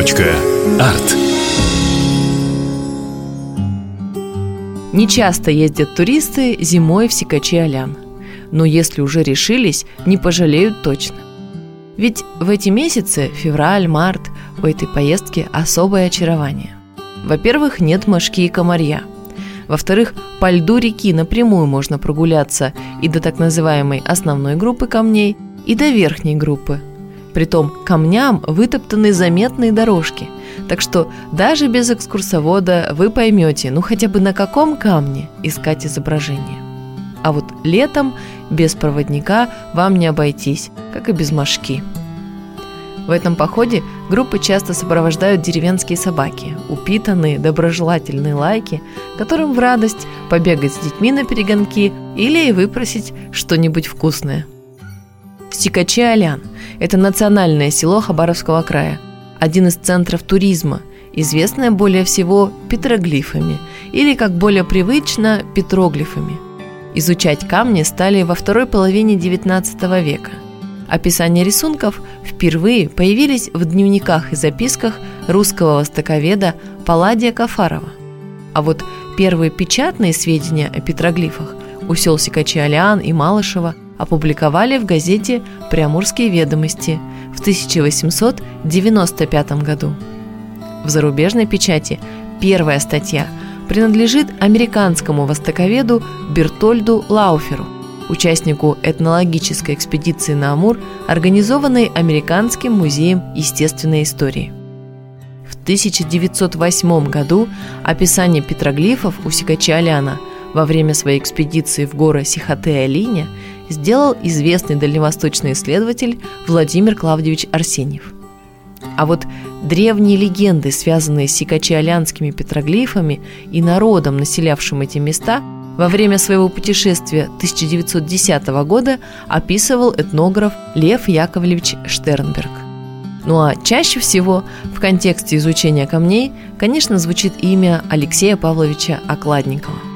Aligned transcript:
Арт. 0.00 1.14
Не 4.94 5.06
часто 5.06 5.50
ездят 5.50 5.94
туристы 5.94 6.56
зимой 6.58 7.06
в 7.06 7.12
Сикачи-Алян. 7.12 7.98
Но 8.50 8.64
если 8.64 9.02
уже 9.02 9.22
решились, 9.22 9.84
не 10.06 10.16
пожалеют 10.16 10.80
точно. 10.82 11.16
Ведь 11.98 12.24
в 12.40 12.48
эти 12.48 12.70
месяцы, 12.70 13.28
февраль, 13.28 13.88
март, 13.88 14.22
у 14.62 14.66
этой 14.66 14.88
поездки 14.88 15.46
особое 15.52 16.06
очарование. 16.06 16.74
Во-первых, 17.26 17.78
нет 17.78 18.06
мошки 18.06 18.46
и 18.46 18.48
комарья. 18.48 19.02
Во-вторых, 19.68 20.14
по 20.40 20.50
льду 20.50 20.78
реки 20.78 21.12
напрямую 21.12 21.66
можно 21.66 21.98
прогуляться 21.98 22.72
и 23.02 23.08
до 23.08 23.20
так 23.20 23.38
называемой 23.38 24.02
основной 24.06 24.56
группы 24.56 24.86
камней, 24.86 25.36
и 25.66 25.74
до 25.74 25.90
верхней 25.90 26.36
группы. 26.36 26.80
Притом 27.34 27.70
камням 27.84 28.42
вытоптаны 28.46 29.12
заметные 29.12 29.72
дорожки, 29.72 30.28
так 30.68 30.80
что 30.80 31.10
даже 31.32 31.68
без 31.68 31.90
экскурсовода 31.90 32.92
вы 32.94 33.10
поймете, 33.10 33.70
ну 33.70 33.82
хотя 33.82 34.08
бы 34.08 34.20
на 34.20 34.32
каком 34.32 34.76
камне 34.76 35.28
искать 35.42 35.86
изображение. 35.86 36.58
А 37.22 37.32
вот 37.32 37.44
летом 37.64 38.14
без 38.50 38.74
проводника 38.74 39.48
вам 39.74 39.96
не 39.96 40.06
обойтись, 40.06 40.70
как 40.92 41.08
и 41.08 41.12
без 41.12 41.30
мошки. 41.32 41.82
В 43.06 43.12
этом 43.12 43.34
походе 43.34 43.82
группы 44.08 44.38
часто 44.38 44.72
сопровождают 44.72 45.42
деревенские 45.42 45.96
собаки, 45.96 46.56
упитанные, 46.68 47.38
доброжелательные 47.38 48.34
лайки, 48.34 48.80
которым 49.18 49.52
в 49.52 49.58
радость 49.58 50.06
побегать 50.28 50.72
с 50.72 50.78
детьми 50.78 51.10
на 51.10 51.24
перегонки 51.24 51.92
или 52.16 52.52
выпросить 52.52 53.12
что-нибудь 53.32 53.86
вкусное. 53.86 54.46
Сикачи-Алян– 55.52 56.42
это 56.80 56.96
национальное 56.96 57.70
село 57.70 58.00
Хабаровского 58.00 58.62
края, 58.62 59.00
один 59.38 59.68
из 59.68 59.74
центров 59.74 60.22
туризма, 60.22 60.80
известное 61.12 61.70
более 61.70 62.04
всего 62.04 62.52
петроглифами 62.68 63.58
или, 63.92 64.14
как 64.14 64.32
более 64.32 64.64
привычно, 64.64 65.42
петроглифами. 65.54 66.38
Изучать 66.94 67.46
камни 67.46 67.82
стали 67.82 68.22
во 68.22 68.34
второй 68.34 68.66
половине 68.66 69.14
XIX 69.16 70.02
века– 70.02 70.30
Описания 70.90 71.44
рисунков 71.44 72.02
впервые 72.24 72.88
появились 72.88 73.48
в 73.54 73.64
дневниках 73.64 74.32
и 74.32 74.36
записках 74.36 74.98
русского 75.28 75.76
востоковеда 75.76 76.56
Палладия 76.84 77.30
Кафарова. 77.30 77.90
А 78.54 78.60
вот 78.60 78.84
первые 79.16 79.52
печатные 79.52 80.12
сведения 80.12 80.66
о 80.66 80.80
петроглифах 80.80 81.54
у 81.88 81.94
сел 81.94 82.18
Сикачи-Алиан 82.18 83.00
и 83.00 83.12
Малышева 83.12 83.76
опубликовали 84.00 84.78
в 84.78 84.84
газете 84.84 85.42
«Приамурские 85.70 86.30
ведомости» 86.30 86.98
в 87.34 87.40
1895 87.40 89.52
году. 89.62 89.94
В 90.84 90.88
зарубежной 90.88 91.46
печати 91.46 92.00
первая 92.40 92.80
статья 92.80 93.28
принадлежит 93.68 94.26
американскому 94.40 95.26
востоковеду 95.26 96.02
Бертольду 96.34 97.04
Лауферу– 97.08 97.66
участнику 98.10 98.76
этнологической 98.82 99.74
экспедиции 99.74 100.34
на 100.34 100.52
Амур, 100.52 100.78
организованной 101.06 101.90
Американским 101.94 102.72
музеем 102.72 103.22
естественной 103.34 104.02
истории. 104.02 104.52
В 105.48 105.54
1908 105.62 107.08
году 107.08 107.48
описание 107.84 108.42
петроглифов 108.42 109.14
у 109.24 109.30
Сикача-Аляна 109.30 110.18
во 110.54 110.64
время 110.64 110.94
своей 110.94 111.18
экспедиции 111.18 111.86
в 111.86 111.94
горы 111.94 112.24
Сихоте-Алине 112.24 113.26
сделал 113.70 114.14
известный 114.22 114.76
дальневосточный 114.76 115.52
исследователь 115.52 116.20
Владимир 116.46 116.94
Клавдевич 116.94 117.46
Арсеньев. 117.50 118.12
А 118.98 119.06
вот 119.06 119.26
древние 119.62 120.18
легенды, 120.18 120.70
связанные 120.70 121.28
с 121.28 121.32
сикачи-алянскими 121.32 122.30
петроглифами 122.30 123.20
и 123.50 123.62
народом, 123.62 124.18
населявшим 124.18 124.82
эти 124.82 124.98
места– 124.98 125.42
во 125.80 125.88
время 125.88 126.18
своего 126.18 126.50
путешествия 126.50 127.24
1910 127.24 128.46
года 128.66 128.98
описывал 129.28 129.94
этнограф 129.96 130.52
Лев 130.74 131.08
Яковлевич 131.08 131.74
Штернберг. 131.86 132.50
Ну 133.24 133.40
а 133.40 133.54
чаще 133.56 133.98
всего 133.98 134.44
в 134.74 134.78
контексте 134.78 135.36
изучения 135.36 135.86
камней, 135.86 136.32
конечно, 136.58 136.98
звучит 136.98 137.32
имя 137.40 137.82
Алексея 137.88 138.36
Павловича 138.36 139.00
Окладникова. 139.08 139.89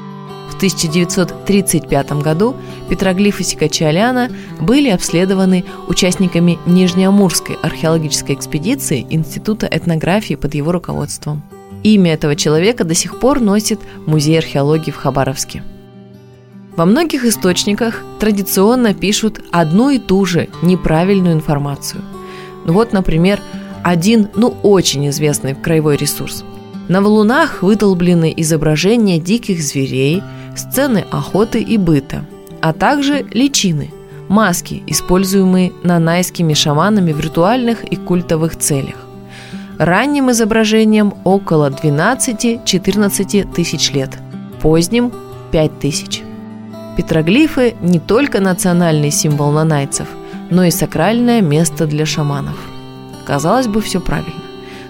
В 0.55 0.57
1935 0.57 2.11
году 2.21 2.55
петроглифы 2.89 3.43
Сикачаляна 3.43 4.29
были 4.59 4.89
обследованы 4.89 5.65
участниками 5.87 6.57
Нижнеамурской 6.65 7.57
археологической 7.61 8.35
экспедиции 8.35 9.05
Института 9.09 9.67
этнографии 9.69 10.35
под 10.35 10.55
его 10.55 10.71
руководством. 10.71 11.43
Имя 11.83 12.13
этого 12.13 12.35
человека 12.35 12.83
до 12.83 12.95
сих 12.95 13.19
пор 13.19 13.41
носит 13.41 13.79
Музей 14.05 14.37
археологии 14.37 14.91
в 14.91 14.95
Хабаровске– 14.97 15.63
во 16.75 16.85
многих 16.85 17.23
источниках 17.23 18.03
традиционно 18.19 18.93
пишут 18.93 19.39
одну 19.51 19.91
и 19.91 19.99
ту 19.99 20.25
же 20.25 20.49
неправильную 20.61 21.33
информацию. 21.33 22.01
Ну 22.65 22.73
вот, 22.73 22.91
например, 22.91 23.39
один, 23.81 24.27
ну 24.35 24.57
очень 24.61 25.07
известный 25.07 25.55
краевой 25.55 25.95
ресурс. 25.95 26.43
На 26.89 27.01
валунах 27.01 27.63
выдолблены 27.63 28.33
изображения 28.35 29.19
диких 29.19 29.61
зверей, 29.61 30.21
сцены 30.57 31.05
охоты 31.11 31.61
и 31.61 31.77
быта, 31.77 32.25
а 32.61 32.73
также 32.73 33.25
личины, 33.31 33.91
маски, 34.27 34.83
используемые 34.87 35.71
нанайскими 35.83 36.53
шаманами 36.53 37.11
в 37.11 37.19
ритуальных 37.19 37.83
и 37.83 37.95
культовых 37.95 38.57
целях. 38.57 38.95
Ранним 39.77 40.31
изображением 40.31 41.13
около 41.23 41.69
12-14 41.69 43.53
тысяч 43.53 43.91
лет, 43.91 44.17
поздним– 44.61 45.11
5 45.51 45.79
тысяч. 45.79 46.21
Петроглифы– 46.97 47.75
не 47.81 47.99
только 47.99 48.39
национальный 48.39 49.11
символ 49.11 49.51
нанайцев, 49.51 50.07
но 50.49 50.63
и 50.63 50.71
сакральное 50.71 51.41
место 51.41 51.85
для 51.85 52.05
шаманов. 52.05 52.57
Казалось 53.25 53.67
бы, 53.67 53.81
все 53.81 53.99
правильно. 53.99 54.41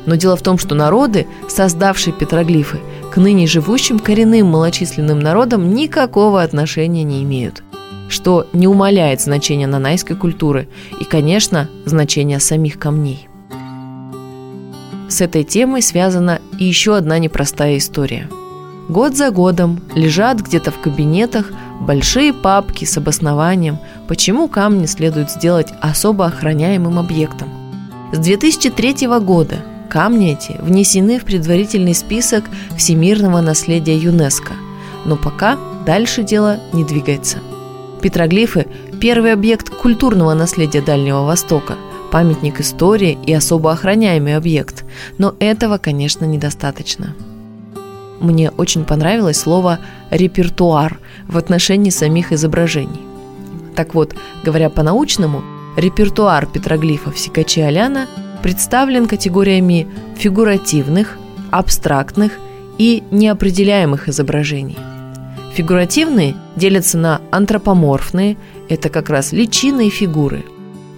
Но 0.05 0.15
дело 0.15 0.35
в 0.35 0.41
том, 0.41 0.57
что 0.57 0.75
народы, 0.75 1.25
создавшие 1.47 2.13
петроглифы, 2.13 2.79
к 3.15 3.17
ныне 3.17 3.47
живущим 3.47 3.97
коренным 3.97 4.47
малочисленным 4.47 5.19
народам 5.19 5.73
никакого 5.73 6.43
отношения 6.43 7.03
не 7.03 7.23
имеют 7.23 7.63
что 8.07 8.45
не 8.53 8.67
умаляет 8.67 9.19
значения 9.19 9.65
нанайской 9.65 10.15
культуры 10.15 10.67
и, 10.99 11.05
конечно, 11.05 11.69
значения 11.85 12.39
самих 12.39 12.77
камней. 12.77 13.27
С 15.09 15.21
этой 15.21 15.43
темой 15.43 15.81
связана 15.81 16.39
и 16.59 16.65
еще 16.65 16.95
одна 16.95 17.17
непростая 17.17 17.77
история. 17.77 18.29
Год 18.89 19.15
за 19.15 19.31
годом 19.31 19.81
лежат 19.95 20.39
где-то 20.41 20.69
в 20.69 20.79
кабинетах 20.79 21.51
большие 21.81 22.31
папки 22.31 22.85
с 22.85 22.95
обоснованием, 22.97 23.79
почему 24.07 24.47
камни 24.47 24.85
следует 24.85 25.31
сделать 25.31 25.73
особо 25.81 26.27
охраняемым 26.27 26.99
объектом. 26.99 27.49
С 28.13 28.19
2003 28.19 29.07
года 29.19 29.55
камни 29.95 30.33
эти 30.33 30.57
внесены 30.61 31.19
в 31.19 31.23
предварительный 31.23 31.95
список 31.95 32.43
всемирного 32.75 33.39
наследия 33.39 33.97
ЮНЕСКО, 33.97 34.51
но 35.05 35.15
пока 35.15 35.57
дальше 35.85 36.21
дело 36.21 36.59
не 36.73 36.83
двигается. 36.83 37.37
Петроглифы– 38.01 38.67
первый 38.99 39.31
объект 39.31 39.69
культурного 39.69 40.33
наследия 40.33 40.81
Дальнего 40.81 41.23
Востока, 41.23 41.77
памятник 42.11 42.59
истории 42.59 43.17
и 43.25 43.31
особо 43.31 43.71
охраняемый 43.71 44.35
объект, 44.35 44.83
но 45.17 45.33
этого, 45.39 45.77
конечно, 45.77 46.25
недостаточно 46.25 47.15
мне 48.19 48.49
очень 48.49 48.83
понравилось 48.83 49.39
слово 49.39 49.79
«репертуар» 50.09 50.99
в 51.27 51.37
отношении 51.37 51.89
самих 51.89 52.33
изображений. 52.33 53.01
Так 53.75 53.93
вот, 53.93 54.13
говоря 54.43 54.69
по-научному, 54.69 55.41
репертуар 55.77 56.47
петроглифов 56.47 57.17
Сикачи 57.17 57.59
Аляна 57.59 58.07
представлен 58.45 59.07
категориями 59.07 59.87
фигуративных, 60.17 61.17
абстрактных 61.49 62.33
и 62.77 63.01
неопределяемых 63.09 64.07
изображений. 64.07 64.77
Фигуративные 65.55 66.35
делятся 66.55 66.99
на 66.99 67.21
антропоморфные, 67.31 68.37
это 68.69 68.89
как 68.89 69.09
раз 69.09 69.31
личины 69.31 69.87
и 69.87 69.89
фигуры, 69.89 70.45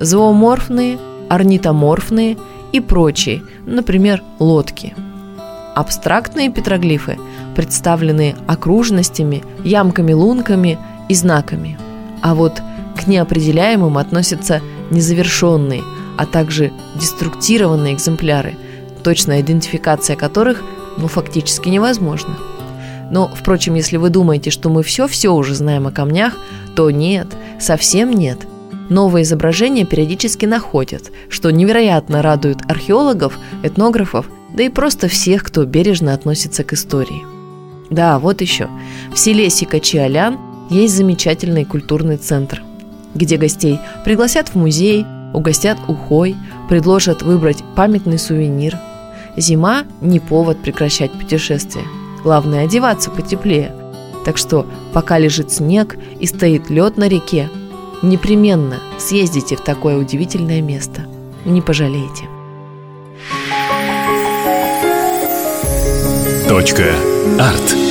зооморфные, 0.02 0.98
орнитоморфные 1.30 2.36
и 2.74 2.82
прочие, 2.82 3.44
например, 3.66 4.22
лодки– 4.40 4.94
Абстрактные 5.74 6.50
петроглифы 6.50 7.18
представлены 7.56 8.36
окружностями, 8.48 9.44
ямками-лунками 9.64 10.80
и 11.08 11.14
знаками. 11.14 11.78
А 12.22 12.34
вот 12.36 12.62
к 13.00 13.08
неопределяемым 13.08 14.00
относятся 14.00 14.60
незавершенные, 14.90 15.84
а 16.18 16.26
также 16.26 16.72
деструктированные 16.96 17.94
экземпляры, 17.94 18.56
точная 19.04 19.42
идентификация 19.42 20.16
которых 20.16 20.62
ну, 20.98 21.08
фактически 21.08 21.70
невозможна. 21.70 22.36
Но, 23.10 23.32
впрочем, 23.34 23.76
если 23.76 23.98
вы 23.98 24.10
думаете, 24.10 24.50
что 24.50 24.70
мы 24.70 24.84
все-все 24.84 25.34
уже 25.34 25.56
знаем 25.56 25.88
о 25.88 25.92
камнях, 25.92 26.34
то 26.76 26.92
нет, 26.92 27.28
совсем 27.60 28.12
нет. 28.12 28.40
Новые 28.90 29.24
изображения 29.24 29.86
периодически 29.86 30.46
находят, 30.46 31.12
что 31.30 31.50
невероятно 31.50 32.22
радует 32.22 32.60
археологов, 32.70 33.38
этнографов, 33.64 34.28
да 34.54 34.64
и 34.64 34.70
просто 34.70 35.08
всех, 35.08 35.44
кто 35.44 35.66
бережно 35.66 36.14
относится 36.14 36.64
к 36.64 36.74
истории. 36.74 37.26
Да, 37.90 38.20
вот 38.20 38.42
еще. 38.42 38.70
В 39.14 39.18
селе 39.18 39.48
Сикачи-Алян 39.50 40.38
есть 40.70 40.96
замечательный 40.96 41.64
культурный 41.64 42.18
центр, 42.18 42.62
где 43.14 43.38
гостей 43.38 43.80
пригласят 44.04 44.50
в 44.50 44.56
музей, 44.56 45.06
угостят 45.34 45.78
ухой, 45.88 46.36
предложат 46.70 47.22
выбрать 47.22 47.64
памятный 47.76 48.18
сувенир. 48.18 48.78
Зима– 49.36 49.84
не 50.02 50.20
повод 50.20 50.62
прекращать 50.62 51.12
путешествие. 51.12 51.86
Главное– 52.24 52.64
одеваться 52.66 53.12
потеплее. 53.12 53.74
Так 54.26 54.38
что, 54.38 54.66
пока 54.94 55.20
лежит 55.20 55.52
снег 55.52 55.98
и 56.20 56.26
стоит 56.26 56.70
лед 56.70 56.98
на 56.98 57.08
реке, 57.08 57.50
непременно 58.02 58.78
съездите 58.98 59.56
в 59.56 59.62
такое 59.62 59.98
удивительное 59.98 60.62
место. 60.62 61.04
Не 61.46 61.62
пожалеете. 61.62 62.26
Точка. 66.48 66.94
Арт. 67.40 67.87